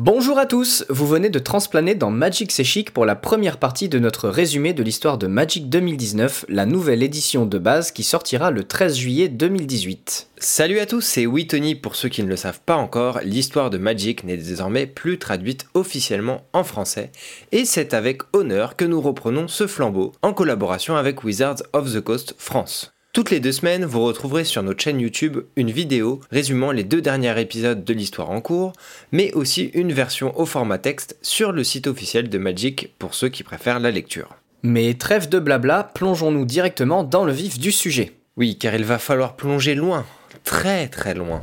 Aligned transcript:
Bonjour 0.00 0.38
à 0.38 0.46
tous, 0.46 0.84
vous 0.88 1.08
venez 1.08 1.28
de 1.28 1.40
transplaner 1.40 1.96
dans 1.96 2.12
Magic 2.12 2.52
C'est 2.52 2.62
Chic 2.62 2.92
pour 2.92 3.04
la 3.04 3.16
première 3.16 3.56
partie 3.56 3.88
de 3.88 3.98
notre 3.98 4.28
résumé 4.28 4.72
de 4.72 4.84
l'histoire 4.84 5.18
de 5.18 5.26
Magic 5.26 5.68
2019, 5.68 6.44
la 6.48 6.66
nouvelle 6.66 7.02
édition 7.02 7.46
de 7.46 7.58
base 7.58 7.90
qui 7.90 8.04
sortira 8.04 8.52
le 8.52 8.62
13 8.62 8.94
juillet 8.94 9.28
2018. 9.28 10.28
Salut 10.38 10.78
à 10.78 10.86
tous, 10.86 11.00
c'est 11.00 11.26
Tony 11.48 11.74
pour 11.74 11.96
ceux 11.96 12.08
qui 12.08 12.22
ne 12.22 12.28
le 12.28 12.36
savent 12.36 12.60
pas 12.64 12.76
encore, 12.76 13.18
l'histoire 13.24 13.70
de 13.70 13.78
Magic 13.78 14.22
n'est 14.22 14.36
désormais 14.36 14.86
plus 14.86 15.18
traduite 15.18 15.66
officiellement 15.74 16.46
en 16.52 16.62
français, 16.62 17.10
et 17.50 17.64
c'est 17.64 17.92
avec 17.92 18.22
honneur 18.34 18.76
que 18.76 18.84
nous 18.84 19.00
reprenons 19.00 19.48
ce 19.48 19.66
flambeau 19.66 20.12
en 20.22 20.32
collaboration 20.32 20.94
avec 20.94 21.24
Wizards 21.24 21.64
of 21.72 21.92
the 21.92 22.00
Coast 22.00 22.36
France. 22.38 22.92
Toutes 23.18 23.32
les 23.32 23.40
deux 23.40 23.50
semaines, 23.50 23.84
vous 23.84 24.04
retrouverez 24.04 24.44
sur 24.44 24.62
notre 24.62 24.80
chaîne 24.80 25.00
YouTube 25.00 25.38
une 25.56 25.72
vidéo 25.72 26.20
résumant 26.30 26.70
les 26.70 26.84
deux 26.84 27.02
derniers 27.02 27.40
épisodes 27.40 27.82
de 27.82 27.92
l'histoire 27.92 28.30
en 28.30 28.40
cours, 28.40 28.74
mais 29.10 29.32
aussi 29.32 29.72
une 29.74 29.92
version 29.92 30.38
au 30.38 30.46
format 30.46 30.78
texte 30.78 31.18
sur 31.20 31.50
le 31.50 31.64
site 31.64 31.88
officiel 31.88 32.28
de 32.28 32.38
Magic 32.38 32.94
pour 33.00 33.14
ceux 33.14 33.28
qui 33.28 33.42
préfèrent 33.42 33.80
la 33.80 33.90
lecture. 33.90 34.36
Mais 34.62 34.94
trêve 34.94 35.28
de 35.28 35.40
blabla, 35.40 35.90
plongeons-nous 35.96 36.44
directement 36.44 37.02
dans 37.02 37.24
le 37.24 37.32
vif 37.32 37.58
du 37.58 37.72
sujet. 37.72 38.12
Oui, 38.36 38.56
car 38.56 38.76
il 38.76 38.84
va 38.84 39.00
falloir 39.00 39.34
plonger 39.34 39.74
loin, 39.74 40.06
très 40.44 40.86
très 40.86 41.14
loin. 41.14 41.42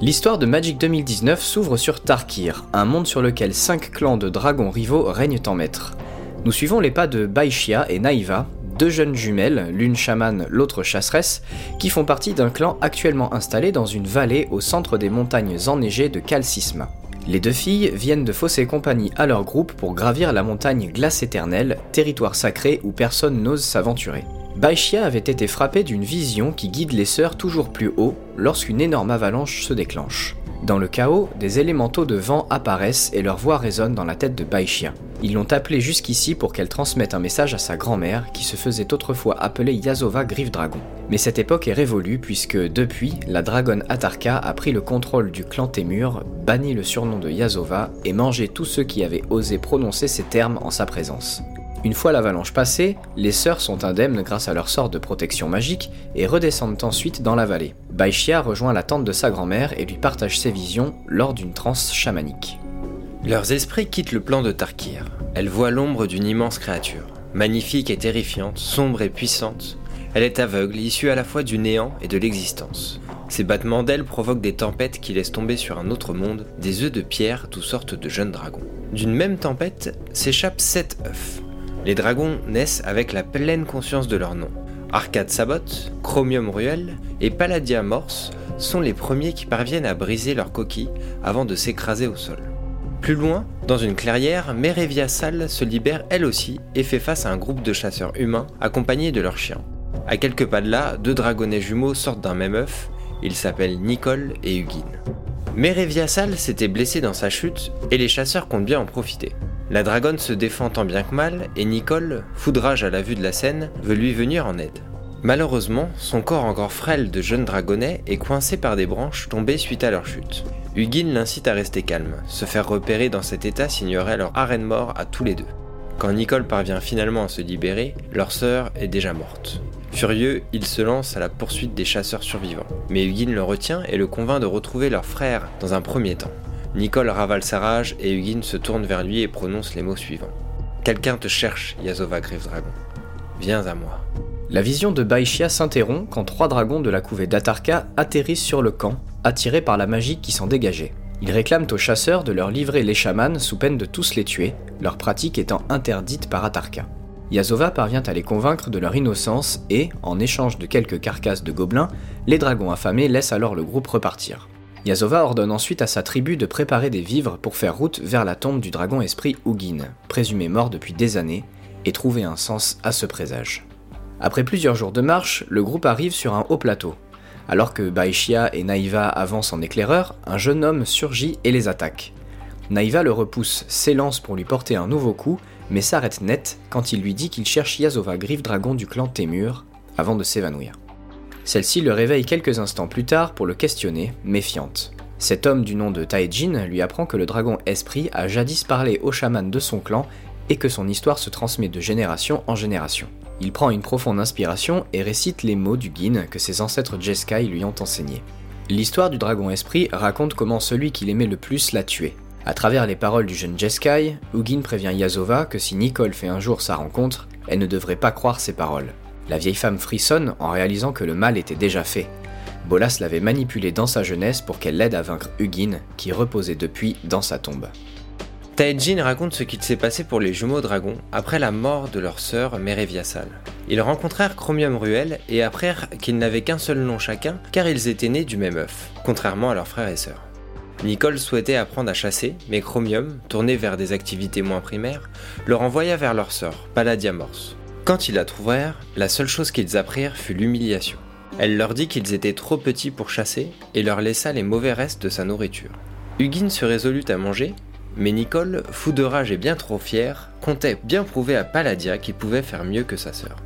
L'histoire 0.00 0.38
de 0.38 0.46
Magic 0.46 0.78
2019 0.78 1.42
s'ouvre 1.42 1.76
sur 1.76 2.00
Tarkir, 2.00 2.64
un 2.72 2.84
monde 2.84 3.08
sur 3.08 3.20
lequel 3.20 3.52
cinq 3.52 3.90
clans 3.90 4.16
de 4.16 4.28
dragons 4.28 4.70
rivaux 4.70 5.02
règnent 5.02 5.42
en 5.48 5.56
maître. 5.56 5.96
Nous 6.44 6.52
suivons 6.52 6.78
les 6.78 6.92
pas 6.92 7.08
de 7.08 7.26
Baishia 7.26 7.90
et 7.90 7.98
Naïva, 7.98 8.46
deux 8.78 8.90
jeunes 8.90 9.16
jumelles, 9.16 9.70
l'une 9.72 9.96
chamane, 9.96 10.46
l'autre 10.48 10.84
chasseresse, 10.84 11.42
qui 11.80 11.90
font 11.90 12.04
partie 12.04 12.32
d'un 12.32 12.48
clan 12.48 12.78
actuellement 12.80 13.34
installé 13.34 13.72
dans 13.72 13.86
une 13.86 14.06
vallée 14.06 14.46
au 14.52 14.60
centre 14.60 14.98
des 14.98 15.10
montagnes 15.10 15.58
enneigées 15.66 16.08
de 16.08 16.20
Calcisma. 16.20 16.88
Les 17.26 17.40
deux 17.40 17.50
filles 17.50 17.90
viennent 17.92 18.24
de 18.24 18.32
fausser 18.32 18.66
compagnie 18.66 19.10
à 19.16 19.26
leur 19.26 19.42
groupe 19.42 19.72
pour 19.72 19.94
gravir 19.94 20.32
la 20.32 20.44
montagne 20.44 20.92
Glace 20.92 21.24
éternelle, 21.24 21.76
territoire 21.90 22.36
sacré 22.36 22.80
où 22.84 22.92
personne 22.92 23.42
n'ose 23.42 23.64
s'aventurer. 23.64 24.24
Baishia 24.58 25.04
avait 25.04 25.20
été 25.20 25.46
frappé 25.46 25.84
d'une 25.84 26.02
vision 26.02 26.50
qui 26.50 26.68
guide 26.68 26.90
les 26.90 27.04
sœurs 27.04 27.36
toujours 27.36 27.68
plus 27.68 27.92
haut 27.96 28.16
lorsqu'une 28.36 28.80
énorme 28.80 29.12
avalanche 29.12 29.62
se 29.62 29.72
déclenche. 29.72 30.34
Dans 30.64 30.78
le 30.78 30.88
chaos, 30.88 31.28
des 31.38 31.60
élémentaux 31.60 32.04
de 32.04 32.16
vent 32.16 32.48
apparaissent 32.50 33.12
et 33.14 33.22
leur 33.22 33.36
voix 33.36 33.58
résonne 33.58 33.94
dans 33.94 34.04
la 34.04 34.16
tête 34.16 34.34
de 34.34 34.42
Baishia. 34.42 34.92
Ils 35.22 35.34
l'ont 35.34 35.46
appelée 35.52 35.80
jusqu'ici 35.80 36.34
pour 36.34 36.52
qu'elle 36.52 36.68
transmette 36.68 37.14
un 37.14 37.20
message 37.20 37.54
à 37.54 37.58
sa 37.58 37.76
grand-mère 37.76 38.32
qui 38.32 38.42
se 38.42 38.56
faisait 38.56 38.92
autrefois 38.92 39.40
appeler 39.40 39.74
Yazova 39.74 40.24
Griffe 40.24 40.50
Dragon. 40.50 40.80
Mais 41.08 41.18
cette 41.18 41.38
époque 41.38 41.68
est 41.68 41.72
révolue 41.72 42.18
puisque 42.18 42.58
depuis, 42.58 43.14
la 43.28 43.42
dragonne 43.42 43.84
Atarka 43.88 44.38
a 44.38 44.54
pris 44.54 44.72
le 44.72 44.80
contrôle 44.80 45.30
du 45.30 45.44
clan 45.44 45.68
Témur, 45.68 46.24
banni 46.44 46.74
le 46.74 46.82
surnom 46.82 47.20
de 47.20 47.30
Yazova 47.30 47.90
et 48.04 48.12
mangé 48.12 48.48
tous 48.48 48.64
ceux 48.64 48.82
qui 48.82 49.04
avaient 49.04 49.22
osé 49.30 49.56
prononcer 49.56 50.08
ces 50.08 50.24
termes 50.24 50.58
en 50.62 50.72
sa 50.72 50.84
présence. 50.84 51.44
Une 51.84 51.94
fois 51.94 52.10
l'avalanche 52.10 52.52
passée, 52.52 52.96
les 53.16 53.30
sœurs 53.30 53.60
sont 53.60 53.84
indemnes 53.84 54.22
grâce 54.22 54.48
à 54.48 54.54
leur 54.54 54.68
sort 54.68 54.90
de 54.90 54.98
protection 54.98 55.48
magique 55.48 55.90
et 56.16 56.26
redescendent 56.26 56.82
ensuite 56.82 57.22
dans 57.22 57.36
la 57.36 57.46
vallée. 57.46 57.74
Baishia 57.92 58.40
rejoint 58.40 58.72
la 58.72 58.82
tente 58.82 59.04
de 59.04 59.12
sa 59.12 59.30
grand-mère 59.30 59.78
et 59.78 59.84
lui 59.84 59.96
partage 59.96 60.38
ses 60.40 60.50
visions 60.50 60.94
lors 61.06 61.34
d'une 61.34 61.52
transe 61.52 61.92
chamanique. 61.92 62.58
Leurs 63.24 63.52
esprits 63.52 63.86
quittent 63.86 64.12
le 64.12 64.20
plan 64.20 64.42
de 64.42 64.50
Tarkir. 64.50 65.04
Elle 65.34 65.48
voit 65.48 65.70
l'ombre 65.70 66.06
d'une 66.06 66.26
immense 66.26 66.58
créature, 66.58 67.06
magnifique 67.32 67.90
et 67.90 67.96
terrifiante, 67.96 68.58
sombre 68.58 69.02
et 69.02 69.08
puissante. 69.08 69.78
Elle 70.14 70.24
est 70.24 70.40
aveugle, 70.40 70.76
issue 70.76 71.10
à 71.10 71.14
la 71.14 71.24
fois 71.24 71.44
du 71.44 71.58
néant 71.58 71.92
et 72.00 72.08
de 72.08 72.18
l'existence. 72.18 73.00
Ses 73.28 73.44
battements 73.44 73.82
d'ailes 73.82 74.04
provoquent 74.04 74.40
des 74.40 74.54
tempêtes 74.54 75.00
qui 75.00 75.12
laissent 75.12 75.32
tomber 75.32 75.56
sur 75.56 75.78
un 75.78 75.90
autre 75.90 76.12
monde 76.14 76.46
des 76.58 76.82
œufs 76.82 76.92
de 76.92 77.02
pierre 77.02 77.46
d'où 77.50 77.60
sortent 77.60 77.94
de 77.94 78.08
jeunes 78.08 78.32
dragons. 78.32 78.66
D'une 78.92 79.12
même 79.12 79.36
tempête 79.36 79.96
s'échappent 80.12 80.60
sept 80.60 80.96
œufs, 81.06 81.42
les 81.84 81.94
dragons 81.94 82.38
naissent 82.46 82.82
avec 82.84 83.12
la 83.12 83.22
pleine 83.22 83.64
conscience 83.64 84.08
de 84.08 84.16
leur 84.16 84.34
nom. 84.34 84.50
Arcade 84.92 85.30
Sabot, 85.30 85.90
Chromium 86.02 86.50
Ruel 86.50 86.96
et 87.20 87.30
Palladia 87.30 87.82
Morse 87.82 88.30
sont 88.58 88.80
les 88.80 88.94
premiers 88.94 89.32
qui 89.32 89.46
parviennent 89.46 89.86
à 89.86 89.94
briser 89.94 90.34
leur 90.34 90.52
coquille 90.52 90.90
avant 91.22 91.44
de 91.44 91.54
s'écraser 91.54 92.06
au 92.06 92.16
sol. 92.16 92.38
Plus 93.00 93.14
loin, 93.14 93.46
dans 93.66 93.78
une 93.78 93.94
clairière, 93.94 94.54
Merevia 94.54 95.08
Sal 95.08 95.48
se 95.48 95.64
libère 95.64 96.04
elle 96.10 96.24
aussi 96.24 96.58
et 96.74 96.82
fait 96.82 96.98
face 96.98 97.26
à 97.26 97.30
un 97.30 97.36
groupe 97.36 97.62
de 97.62 97.72
chasseurs 97.72 98.12
humains 98.16 98.46
accompagnés 98.60 99.12
de 99.12 99.20
leurs 99.20 99.38
chiens. 99.38 99.62
À 100.06 100.16
quelques 100.16 100.46
pas 100.46 100.60
de 100.60 100.70
là, 100.70 100.96
deux 100.96 101.14
dragonnets 101.14 101.60
jumeaux 101.60 101.94
sortent 101.94 102.22
d'un 102.22 102.34
même 102.34 102.54
œuf, 102.54 102.90
ils 103.22 103.34
s'appellent 103.34 103.78
Nicole 103.78 104.34
et 104.42 104.56
Hugin. 104.56 104.84
Merevia 105.54 106.06
Sal 106.06 106.36
s'était 106.38 106.68
blessé 106.68 107.00
dans 107.00 107.12
sa 107.12 107.30
chute 107.30 107.72
et 107.90 107.98
les 107.98 108.08
chasseurs 108.08 108.48
comptent 108.48 108.64
bien 108.64 108.80
en 108.80 108.86
profiter. 108.86 109.32
La 109.70 109.82
dragonne 109.82 110.18
se 110.18 110.32
défend 110.32 110.70
tant 110.70 110.86
bien 110.86 111.02
que 111.02 111.14
mal 111.14 111.48
et 111.56 111.66
Nicole, 111.66 112.24
foudrage 112.34 112.84
à 112.84 112.90
la 112.90 113.02
vue 113.02 113.14
de 113.14 113.22
la 113.22 113.32
scène, 113.32 113.70
veut 113.82 113.94
lui 113.94 114.14
venir 114.14 114.46
en 114.46 114.56
aide. 114.56 114.78
Malheureusement, 115.22 115.90
son 115.98 116.22
corps 116.22 116.44
encore 116.44 116.72
frêle 116.72 117.10
de 117.10 117.20
jeune 117.20 117.44
dragonnet 117.44 118.02
est 118.06 118.16
coincé 118.16 118.56
par 118.56 118.76
des 118.76 118.86
branches 118.86 119.28
tombées 119.28 119.58
suite 119.58 119.84
à 119.84 119.90
leur 119.90 120.06
chute. 120.06 120.44
Hugin 120.74 121.12
l'incite 121.12 121.48
à 121.48 121.52
rester 121.52 121.82
calme. 121.82 122.16
Se 122.28 122.44
faire 122.44 122.68
repérer 122.68 123.08
dans 123.10 123.22
cet 123.22 123.44
état 123.44 123.68
signerait 123.68 124.16
leur 124.16 124.30
arène 124.34 124.62
mort 124.62 124.94
à 124.96 125.04
tous 125.04 125.24
les 125.24 125.34
deux. 125.34 125.44
Quand 125.98 126.12
Nicole 126.12 126.46
parvient 126.46 126.80
finalement 126.80 127.24
à 127.24 127.28
se 127.28 127.42
libérer, 127.42 127.94
leur 128.12 128.32
sœur 128.32 128.70
est 128.76 128.86
déjà 128.86 129.12
morte. 129.12 129.60
Furieux, 129.90 130.42
il 130.52 130.64
se 130.64 130.80
lance 130.80 131.16
à 131.16 131.20
la 131.20 131.28
poursuite 131.28 131.74
des 131.74 131.84
chasseurs 131.84 132.22
survivants. 132.22 132.66
Mais 132.88 133.04
Hugin 133.04 133.32
le 133.32 133.42
retient 133.42 133.82
et 133.88 133.96
le 133.96 134.06
convainc 134.06 134.40
de 134.40 134.46
retrouver 134.46 134.88
leur 134.88 135.04
frère 135.04 135.48
dans 135.60 135.74
un 135.74 135.80
premier 135.80 136.14
temps. 136.14 136.30
Nicole 136.74 137.10
ravale 137.10 137.42
sa 137.42 137.58
rage 137.58 137.96
et 137.98 138.12
Hugin 138.12 138.42
se 138.42 138.56
tourne 138.56 138.84
vers 138.84 139.02
lui 139.02 139.20
et 139.20 139.28
prononce 139.28 139.74
les 139.74 139.82
mots 139.82 139.96
suivants. 139.96 140.30
Quelqu'un 140.84 141.16
te 141.16 141.28
cherche, 141.28 141.76
Yazova 141.82 142.20
Dragon. 142.20 142.66
Viens 143.40 143.66
à 143.66 143.74
moi. 143.74 144.00
La 144.50 144.62
vision 144.62 144.92
de 144.92 145.02
Baishia 145.02 145.48
s'interrompt 145.48 146.08
quand 146.10 146.24
trois 146.24 146.48
dragons 146.48 146.80
de 146.80 146.90
la 146.90 147.00
couvée 147.00 147.26
d'Atarka 147.26 147.86
atterrissent 147.96 148.44
sur 148.44 148.62
le 148.62 148.70
camp, 148.70 148.96
attirés 149.24 149.60
par 149.60 149.76
la 149.76 149.86
magie 149.86 150.20
qui 150.20 150.32
s'en 150.32 150.46
dégageait. 150.46 150.92
Ils 151.20 151.32
réclament 151.32 151.66
aux 151.70 151.78
chasseurs 151.78 152.22
de 152.22 152.32
leur 152.32 152.50
livrer 152.50 152.82
les 152.82 152.94
chamans 152.94 153.38
sous 153.38 153.58
peine 153.58 153.76
de 153.76 153.84
tous 153.84 154.14
les 154.14 154.24
tuer, 154.24 154.54
leur 154.80 154.96
pratique 154.96 155.38
étant 155.38 155.62
interdite 155.68 156.30
par 156.30 156.44
Atarka. 156.44 156.86
Yazova 157.30 157.70
parvient 157.70 158.02
à 158.06 158.12
les 158.12 158.22
convaincre 158.22 158.70
de 158.70 158.78
leur 158.78 158.96
innocence 158.96 159.62
et, 159.68 159.90
en 160.02 160.18
échange 160.18 160.58
de 160.58 160.66
quelques 160.66 161.00
carcasses 161.00 161.44
de 161.44 161.52
gobelins, 161.52 161.88
les 162.26 162.38
dragons 162.38 162.70
affamés 162.70 163.08
laissent 163.08 163.32
alors 163.32 163.54
le 163.54 163.64
groupe 163.64 163.86
repartir. 163.86 164.48
Yazova 164.86 165.24
ordonne 165.24 165.50
ensuite 165.50 165.82
à 165.82 165.86
sa 165.86 166.02
tribu 166.02 166.36
de 166.36 166.46
préparer 166.46 166.90
des 166.90 167.00
vivres 167.00 167.38
pour 167.38 167.56
faire 167.56 167.76
route 167.76 168.00
vers 168.00 168.24
la 168.24 168.34
tombe 168.34 168.60
du 168.60 168.70
dragon 168.70 169.00
esprit 169.00 169.36
Hugin, 169.44 169.88
présumé 170.08 170.48
mort 170.48 170.70
depuis 170.70 170.92
des 170.92 171.16
années, 171.16 171.44
et 171.84 171.92
trouver 171.92 172.24
un 172.24 172.36
sens 172.36 172.78
à 172.82 172.92
ce 172.92 173.06
présage. 173.06 173.66
Après 174.20 174.44
plusieurs 174.44 174.74
jours 174.74 174.92
de 174.92 175.00
marche, 175.00 175.44
le 175.48 175.62
groupe 175.62 175.86
arrive 175.86 176.12
sur 176.12 176.34
un 176.34 176.44
haut 176.48 176.58
plateau. 176.58 176.94
Alors 177.48 177.72
que 177.72 177.88
Baishia 177.88 178.54
et 178.54 178.62
Naïva 178.62 179.08
avancent 179.08 179.52
en 179.52 179.62
éclaireur, 179.62 180.16
un 180.26 180.38
jeune 180.38 180.64
homme 180.64 180.84
surgit 180.84 181.38
et 181.44 181.52
les 181.52 181.68
attaque. 181.68 182.12
Naïva 182.70 183.02
le 183.02 183.12
repousse, 183.12 183.64
s'élance 183.68 184.20
pour 184.20 184.36
lui 184.36 184.44
porter 184.44 184.76
un 184.76 184.86
nouveau 184.86 185.14
coup, 185.14 185.40
mais 185.70 185.80
s'arrête 185.80 186.20
net 186.20 186.58
quand 186.68 186.92
il 186.92 187.00
lui 187.00 187.14
dit 187.14 187.30
qu'il 187.30 187.46
cherche 187.46 187.78
Yazova 187.78 188.18
Griffe 188.18 188.42
Dragon 188.42 188.74
du 188.74 188.86
clan 188.86 189.06
Témur, 189.06 189.64
avant 189.96 190.16
de 190.16 190.24
s'évanouir. 190.24 190.72
Celle-ci 191.48 191.80
le 191.80 191.94
réveille 191.94 192.26
quelques 192.26 192.58
instants 192.58 192.88
plus 192.88 193.06
tard 193.06 193.32
pour 193.32 193.46
le 193.46 193.54
questionner, 193.54 194.12
méfiante. 194.22 194.92
Cet 195.16 195.46
homme 195.46 195.64
du 195.64 195.76
nom 195.76 195.90
de 195.90 196.04
Taejin 196.04 196.66
lui 196.66 196.82
apprend 196.82 197.06
que 197.06 197.16
le 197.16 197.24
dragon 197.24 197.56
Esprit 197.64 198.10
a 198.12 198.28
jadis 198.28 198.64
parlé 198.64 199.00
au 199.02 199.12
chaman 199.12 199.50
de 199.50 199.58
son 199.58 199.78
clan 199.78 200.06
et 200.50 200.56
que 200.56 200.68
son 200.68 200.86
histoire 200.86 201.18
se 201.18 201.30
transmet 201.30 201.70
de 201.70 201.80
génération 201.80 202.44
en 202.48 202.54
génération. 202.54 203.06
Il 203.40 203.50
prend 203.50 203.70
une 203.70 203.80
profonde 203.80 204.20
inspiration 204.20 204.84
et 204.92 205.00
récite 205.00 205.42
les 205.42 205.56
mots 205.56 205.78
du 205.78 205.90
Gin 205.94 206.26
que 206.30 206.38
ses 206.38 206.60
ancêtres 206.60 207.00
Jeskai 207.00 207.44
lui 207.44 207.64
ont 207.64 207.74
enseignés. 207.80 208.22
L'histoire 208.68 209.08
du 209.08 209.16
dragon 209.16 209.48
esprit 209.48 209.88
raconte 209.90 210.34
comment 210.34 210.60
celui 210.60 210.92
qu'il 210.92 211.08
aimait 211.08 211.24
le 211.24 211.38
plus 211.38 211.72
l'a 211.72 211.82
tué. 211.82 212.14
À 212.44 212.52
travers 212.52 212.86
les 212.86 212.94
paroles 212.94 213.24
du 213.24 213.34
jeune 213.34 213.58
Jeskai, 213.58 214.18
Ugin 214.34 214.60
prévient 214.60 214.92
Yazova 214.94 215.46
que 215.46 215.58
si 215.58 215.76
Nicole 215.76 216.12
fait 216.12 216.28
un 216.28 216.40
jour 216.40 216.60
sa 216.60 216.76
rencontre, 216.76 217.26
elle 217.46 217.58
ne 217.58 217.66
devrait 217.66 217.96
pas 217.96 218.12
croire 218.12 218.38
ses 218.38 218.52
paroles. 218.52 218.92
La 219.28 219.38
vieille 219.38 219.54
femme 219.54 219.78
frissonne 219.78 220.34
en 220.38 220.50
réalisant 220.50 220.92
que 220.92 221.04
le 221.04 221.14
mal 221.14 221.36
était 221.36 221.54
déjà 221.54 221.84
fait. 221.84 222.08
Bolas 222.66 222.98
l'avait 223.00 223.20
manipulée 223.20 223.72
dans 223.72 223.86
sa 223.86 224.02
jeunesse 224.02 224.40
pour 224.40 224.58
qu'elle 224.58 224.76
l'aide 224.76 224.94
à 224.94 225.02
vaincre 225.02 225.30
Hugin, 225.38 225.80
qui 225.96 226.12
reposait 226.12 226.54
depuis 226.54 226.96
dans 227.04 227.22
sa 227.22 227.38
tombe. 227.38 227.68
Taejin 228.56 229.02
raconte 229.02 229.34
ce 229.34 229.44
qu'il 229.44 229.62
s'est 229.62 229.76
passé 229.76 230.02
pour 230.04 230.18
les 230.18 230.34
jumeaux 230.34 230.60
dragons 230.60 230.96
après 231.12 231.38
la 231.38 231.52
mort 231.52 231.88
de 231.88 232.00
leur 232.00 232.18
sœur 232.18 232.58
Mereviasal. 232.58 233.28
Ils 233.68 233.80
rencontrèrent 233.80 234.34
Chromium 234.34 234.76
Ruel 234.76 235.20
et 235.28 235.42
apprirent 235.42 235.88
qu'ils 236.00 236.18
n'avaient 236.18 236.40
qu'un 236.40 236.58
seul 236.58 236.78
nom 236.78 236.98
chacun 236.98 237.38
car 237.52 237.68
ils 237.68 237.86
étaient 237.88 238.08
nés 238.08 238.24
du 238.24 238.36
même 238.36 238.56
œuf, 238.56 238.90
contrairement 239.04 239.50
à 239.50 239.54
leurs 239.54 239.68
frères 239.68 239.88
et 239.88 239.96
sœurs. 239.96 240.24
Nicole 240.84 241.18
souhaitait 241.18 241.56
apprendre 241.56 241.90
à 241.90 241.94
chasser, 241.94 242.34
mais 242.48 242.60
Chromium, 242.60 243.18
tourné 243.28 243.56
vers 243.56 243.76
des 243.76 243.92
activités 243.92 244.42
moins 244.42 244.60
primaires, 244.60 245.10
leur 245.46 245.62
envoya 245.62 245.96
vers 245.96 246.14
leur 246.14 246.32
sœur, 246.32 246.68
Palladia 246.74 247.12
Morse. 247.12 247.56
Quand 247.88 248.06
ils 248.06 248.16
la 248.16 248.26
trouvèrent, 248.26 248.78
la 248.96 249.08
seule 249.08 249.28
chose 249.28 249.50
qu'ils 249.50 249.78
apprirent 249.78 250.14
fut 250.14 250.34
l'humiliation. 250.34 250.98
Elle 251.38 251.56
leur 251.56 251.72
dit 251.72 251.88
qu'ils 251.88 252.12
étaient 252.12 252.34
trop 252.34 252.58
petits 252.58 252.90
pour 252.90 253.08
chasser 253.08 253.48
et 253.72 253.82
leur 253.82 254.02
laissa 254.02 254.30
les 254.30 254.42
mauvais 254.42 254.74
restes 254.74 255.00
de 255.00 255.08
sa 255.08 255.24
nourriture. 255.24 255.70
Huguin 256.18 256.50
se 256.50 256.66
résolut 256.66 257.06
à 257.08 257.16
manger, 257.16 257.54
mais 257.96 258.12
Nicole, 258.12 258.62
fou 258.72 258.92
de 258.92 259.02
rage 259.02 259.32
et 259.32 259.38
bien 259.38 259.56
trop 259.56 259.78
fier, 259.78 260.28
comptait 260.42 260.76
bien 260.84 261.02
prouver 261.02 261.34
à 261.34 261.44
Palladia 261.44 261.96
qu'il 261.96 262.12
pouvait 262.12 262.42
faire 262.42 262.66
mieux 262.66 262.84
que 262.84 262.98
sa 262.98 263.14
sœur. 263.14 263.36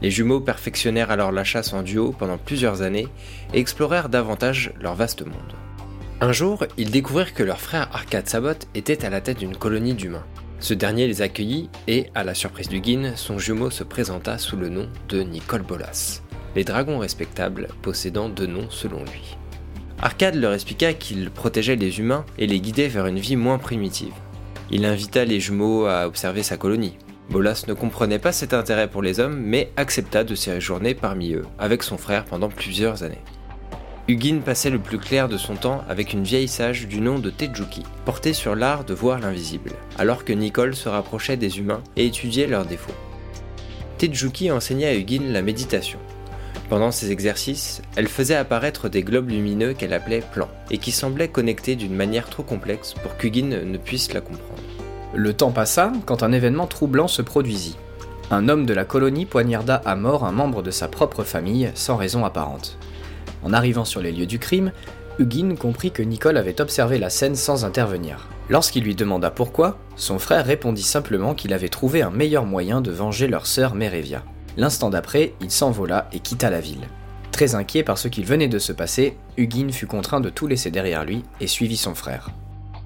Les 0.00 0.10
jumeaux 0.10 0.40
perfectionnèrent 0.40 1.12
alors 1.12 1.30
la 1.30 1.44
chasse 1.44 1.72
en 1.72 1.82
duo 1.82 2.10
pendant 2.10 2.38
plusieurs 2.38 2.82
années 2.82 3.06
et 3.54 3.60
explorèrent 3.60 4.08
davantage 4.08 4.72
leur 4.80 4.96
vaste 4.96 5.24
monde. 5.24 5.54
Un 6.20 6.32
jour, 6.32 6.66
ils 6.76 6.90
découvrirent 6.90 7.34
que 7.34 7.44
leur 7.44 7.60
frère 7.60 7.88
Arcade 7.92 8.28
Sabot 8.28 8.66
était 8.74 9.04
à 9.04 9.10
la 9.10 9.20
tête 9.20 9.38
d'une 9.38 9.56
colonie 9.56 9.94
d'humains. 9.94 10.26
Ce 10.62 10.74
dernier 10.74 11.08
les 11.08 11.22
accueillit 11.22 11.68
et, 11.88 12.06
à 12.14 12.22
la 12.22 12.34
surprise 12.34 12.68
du 12.68 12.80
Guin, 12.80 13.14
son 13.16 13.36
jumeau 13.36 13.68
se 13.68 13.82
présenta 13.82 14.38
sous 14.38 14.56
le 14.56 14.68
nom 14.68 14.88
de 15.08 15.20
Nicole 15.20 15.62
Bolas, 15.62 16.22
les 16.54 16.62
dragons 16.62 17.00
respectables 17.00 17.66
possédant 17.82 18.28
deux 18.28 18.46
noms 18.46 18.70
selon 18.70 19.02
lui. 19.02 19.36
Arcade 20.00 20.36
leur 20.36 20.52
expliqua 20.54 20.92
qu'il 20.92 21.32
protégeait 21.32 21.74
les 21.74 21.98
humains 21.98 22.24
et 22.38 22.46
les 22.46 22.60
guidait 22.60 22.86
vers 22.86 23.06
une 23.06 23.18
vie 23.18 23.34
moins 23.34 23.58
primitive. 23.58 24.14
Il 24.70 24.84
invita 24.84 25.24
les 25.24 25.40
jumeaux 25.40 25.86
à 25.86 26.06
observer 26.06 26.44
sa 26.44 26.56
colonie. 26.56 26.96
Bolas 27.28 27.64
ne 27.66 27.74
comprenait 27.74 28.20
pas 28.20 28.30
cet 28.30 28.54
intérêt 28.54 28.88
pour 28.88 29.02
les 29.02 29.18
hommes, 29.18 29.40
mais 29.40 29.72
accepta 29.76 30.22
de 30.22 30.36
séjourner 30.36 30.94
parmi 30.94 31.32
eux, 31.32 31.44
avec 31.58 31.82
son 31.82 31.98
frère 31.98 32.24
pendant 32.24 32.48
plusieurs 32.48 33.02
années. 33.02 33.24
Hugin 34.08 34.40
passait 34.44 34.70
le 34.70 34.78
plus 34.78 34.98
clair 34.98 35.28
de 35.28 35.36
son 35.36 35.54
temps 35.54 35.82
avec 35.88 36.12
une 36.12 36.24
vieille 36.24 36.48
sage 36.48 36.88
du 36.88 37.00
nom 37.00 37.18
de 37.18 37.30
Tejuki, 37.30 37.82
portée 38.04 38.32
sur 38.32 38.54
l'art 38.54 38.84
de 38.84 38.94
voir 38.94 39.20
l'invisible, 39.20 39.72
alors 39.98 40.24
que 40.24 40.32
Nicole 40.32 40.74
se 40.74 40.88
rapprochait 40.88 41.36
des 41.36 41.58
humains 41.58 41.82
et 41.96 42.06
étudiait 42.06 42.46
leurs 42.46 42.66
défauts. 42.66 42.94
Tejuki 43.98 44.50
enseignait 44.50 44.88
à 44.88 44.94
Hugin 44.94 45.32
la 45.32 45.42
méditation, 45.42 45.98
pendant 46.72 46.90
ces 46.90 47.10
exercices, 47.12 47.82
elle 47.96 48.08
faisait 48.08 48.34
apparaître 48.34 48.88
des 48.88 49.02
globes 49.02 49.28
lumineux 49.28 49.74
qu'elle 49.74 49.92
appelait 49.92 50.22
plans, 50.32 50.48
et 50.70 50.78
qui 50.78 50.90
semblaient 50.90 51.28
connectés 51.28 51.76
d'une 51.76 51.94
manière 51.94 52.30
trop 52.30 52.42
complexe 52.42 52.94
pour 52.94 53.18
qu'Hugin 53.18 53.62
ne 53.62 53.76
puisse 53.76 54.14
la 54.14 54.22
comprendre. 54.22 54.62
Le 55.14 55.34
temps 55.34 55.50
passa 55.50 55.92
quand 56.06 56.22
un 56.22 56.32
événement 56.32 56.66
troublant 56.66 57.08
se 57.08 57.20
produisit. 57.20 57.76
Un 58.30 58.48
homme 58.48 58.64
de 58.64 58.72
la 58.72 58.86
colonie 58.86 59.26
poignarda 59.26 59.82
à 59.84 59.96
mort 59.96 60.24
un 60.24 60.32
membre 60.32 60.62
de 60.62 60.70
sa 60.70 60.88
propre 60.88 61.24
famille 61.24 61.70
sans 61.74 61.96
raison 61.96 62.24
apparente. 62.24 62.78
En 63.42 63.52
arrivant 63.52 63.84
sur 63.84 64.00
les 64.00 64.12
lieux 64.12 64.26
du 64.26 64.38
crime, 64.38 64.72
Hugin 65.18 65.56
comprit 65.56 65.90
que 65.90 66.02
Nicole 66.02 66.36
avait 66.36 66.60
observé 66.60 66.98
la 66.98 67.10
scène 67.10 67.36
sans 67.36 67.64
intervenir. 67.64 68.28
Lorsqu'il 68.48 68.84
lui 68.84 68.94
demanda 68.94 69.30
pourquoi, 69.30 69.78
son 69.96 70.18
frère 70.18 70.44
répondit 70.44 70.82
simplement 70.82 71.34
qu'il 71.34 71.52
avait 71.52 71.68
trouvé 71.68 72.02
un 72.02 72.10
meilleur 72.10 72.44
moyen 72.44 72.80
de 72.80 72.90
venger 72.90 73.28
leur 73.28 73.46
sœur 73.46 73.74
Merevia. 73.74 74.24
L'instant 74.56 74.90
d'après, 74.90 75.34
il 75.40 75.50
s'envola 75.50 76.08
et 76.12 76.20
quitta 76.20 76.50
la 76.50 76.60
ville. 76.60 76.86
Très 77.30 77.54
inquiet 77.54 77.82
par 77.82 77.98
ce 77.98 78.08
qu'il 78.08 78.24
venait 78.24 78.48
de 78.48 78.58
se 78.58 78.72
passer, 78.72 79.16
Hugin 79.36 79.70
fut 79.72 79.86
contraint 79.86 80.20
de 80.20 80.30
tout 80.30 80.46
laisser 80.46 80.70
derrière 80.70 81.04
lui 81.04 81.22
et 81.40 81.46
suivit 81.46 81.76
son 81.76 81.94
frère. 81.94 82.30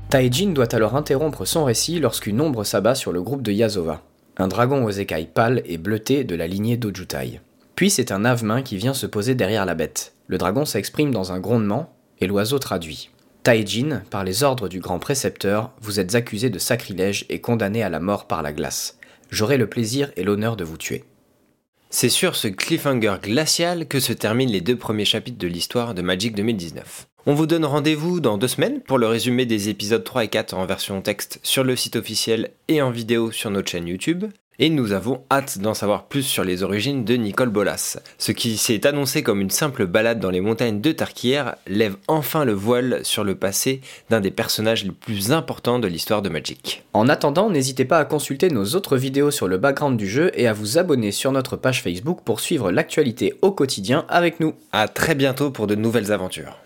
Taijin 0.08 0.50
doit 0.50 0.72
alors 0.72 0.94
interrompre 0.94 1.44
son 1.44 1.64
récit 1.64 1.98
lorsqu'une 1.98 2.40
ombre 2.40 2.62
s'abat 2.62 2.94
sur 2.94 3.10
le 3.10 3.22
groupe 3.22 3.42
de 3.42 3.50
Yasova, 3.50 4.02
un 4.38 4.46
dragon 4.46 4.84
aux 4.84 4.90
écailles 4.90 5.26
pâles 5.32 5.62
et 5.64 5.78
bleutées 5.78 6.22
de 6.22 6.36
la 6.36 6.46
lignée 6.46 6.76
d'Ojutai. 6.76 7.40
Puis 7.74 7.90
c'est 7.90 8.12
un 8.12 8.24
avemain 8.24 8.62
qui 8.62 8.76
vient 8.76 8.94
se 8.94 9.06
poser 9.06 9.34
derrière 9.34 9.66
la 9.66 9.74
bête. 9.74 10.15
Le 10.28 10.38
dragon 10.38 10.64
s'exprime 10.64 11.12
dans 11.12 11.32
un 11.32 11.40
grondement 11.40 11.94
et 12.20 12.26
l'oiseau 12.26 12.58
traduit. 12.58 13.10
Taijin, 13.42 14.02
par 14.10 14.24
les 14.24 14.42
ordres 14.42 14.68
du 14.68 14.80
grand 14.80 14.98
précepteur, 14.98 15.70
vous 15.80 16.00
êtes 16.00 16.16
accusé 16.16 16.50
de 16.50 16.58
sacrilège 16.58 17.26
et 17.28 17.40
condamné 17.40 17.82
à 17.82 17.88
la 17.88 18.00
mort 18.00 18.26
par 18.26 18.42
la 18.42 18.52
glace. 18.52 18.98
J'aurai 19.30 19.56
le 19.56 19.68
plaisir 19.68 20.10
et 20.16 20.24
l'honneur 20.24 20.56
de 20.56 20.64
vous 20.64 20.76
tuer. 20.76 21.04
C'est 21.90 22.08
sur 22.08 22.34
ce 22.34 22.48
cliffhanger 22.48 23.16
glacial 23.22 23.86
que 23.86 24.00
se 24.00 24.12
terminent 24.12 24.50
les 24.50 24.60
deux 24.60 24.76
premiers 24.76 25.04
chapitres 25.04 25.38
de 25.38 25.46
l'histoire 25.46 25.94
de 25.94 26.02
Magic 26.02 26.34
2019. 26.34 27.06
On 27.26 27.34
vous 27.34 27.46
donne 27.46 27.64
rendez-vous 27.64 28.20
dans 28.20 28.38
deux 28.38 28.48
semaines 28.48 28.80
pour 28.80 28.98
le 28.98 29.06
résumé 29.06 29.46
des 29.46 29.68
épisodes 29.68 30.04
3 30.04 30.24
et 30.24 30.28
4 30.28 30.54
en 30.54 30.66
version 30.66 31.00
texte 31.00 31.38
sur 31.42 31.64
le 31.64 31.76
site 31.76 31.96
officiel 31.96 32.50
et 32.68 32.82
en 32.82 32.90
vidéo 32.90 33.30
sur 33.30 33.50
notre 33.50 33.70
chaîne 33.70 33.88
YouTube 33.88 34.26
et 34.58 34.70
nous 34.70 34.92
avons 34.92 35.22
hâte 35.30 35.58
d'en 35.58 35.74
savoir 35.74 36.04
plus 36.04 36.22
sur 36.22 36.44
les 36.44 36.62
origines 36.62 37.04
de 37.04 37.14
Nicole 37.14 37.50
Bolas. 37.50 37.98
Ce 38.18 38.32
qui 38.32 38.56
s'est 38.56 38.86
annoncé 38.86 39.22
comme 39.22 39.40
une 39.40 39.50
simple 39.50 39.86
balade 39.86 40.20
dans 40.20 40.30
les 40.30 40.40
montagnes 40.40 40.80
de 40.80 40.92
Tarkir 40.92 41.54
lève 41.66 41.96
enfin 42.08 42.44
le 42.44 42.52
voile 42.52 43.00
sur 43.02 43.24
le 43.24 43.34
passé 43.34 43.80
d'un 44.10 44.20
des 44.20 44.30
personnages 44.30 44.84
les 44.84 44.90
plus 44.90 45.32
importants 45.32 45.78
de 45.78 45.88
l'histoire 45.88 46.22
de 46.22 46.28
Magic. 46.28 46.84
En 46.92 47.08
attendant, 47.08 47.50
n'hésitez 47.50 47.84
pas 47.84 47.98
à 47.98 48.04
consulter 48.04 48.48
nos 48.48 48.74
autres 48.74 48.96
vidéos 48.96 49.30
sur 49.30 49.48
le 49.48 49.58
background 49.58 49.96
du 49.96 50.08
jeu 50.08 50.30
et 50.34 50.46
à 50.46 50.52
vous 50.52 50.78
abonner 50.78 51.12
sur 51.12 51.32
notre 51.32 51.56
page 51.56 51.82
Facebook 51.82 52.20
pour 52.24 52.40
suivre 52.40 52.70
l'actualité 52.70 53.34
au 53.42 53.52
quotidien 53.52 54.04
avec 54.08 54.40
nous. 54.40 54.54
A 54.72 54.88
très 54.88 55.14
bientôt 55.14 55.50
pour 55.50 55.66
de 55.66 55.74
nouvelles 55.74 56.12
aventures. 56.12 56.65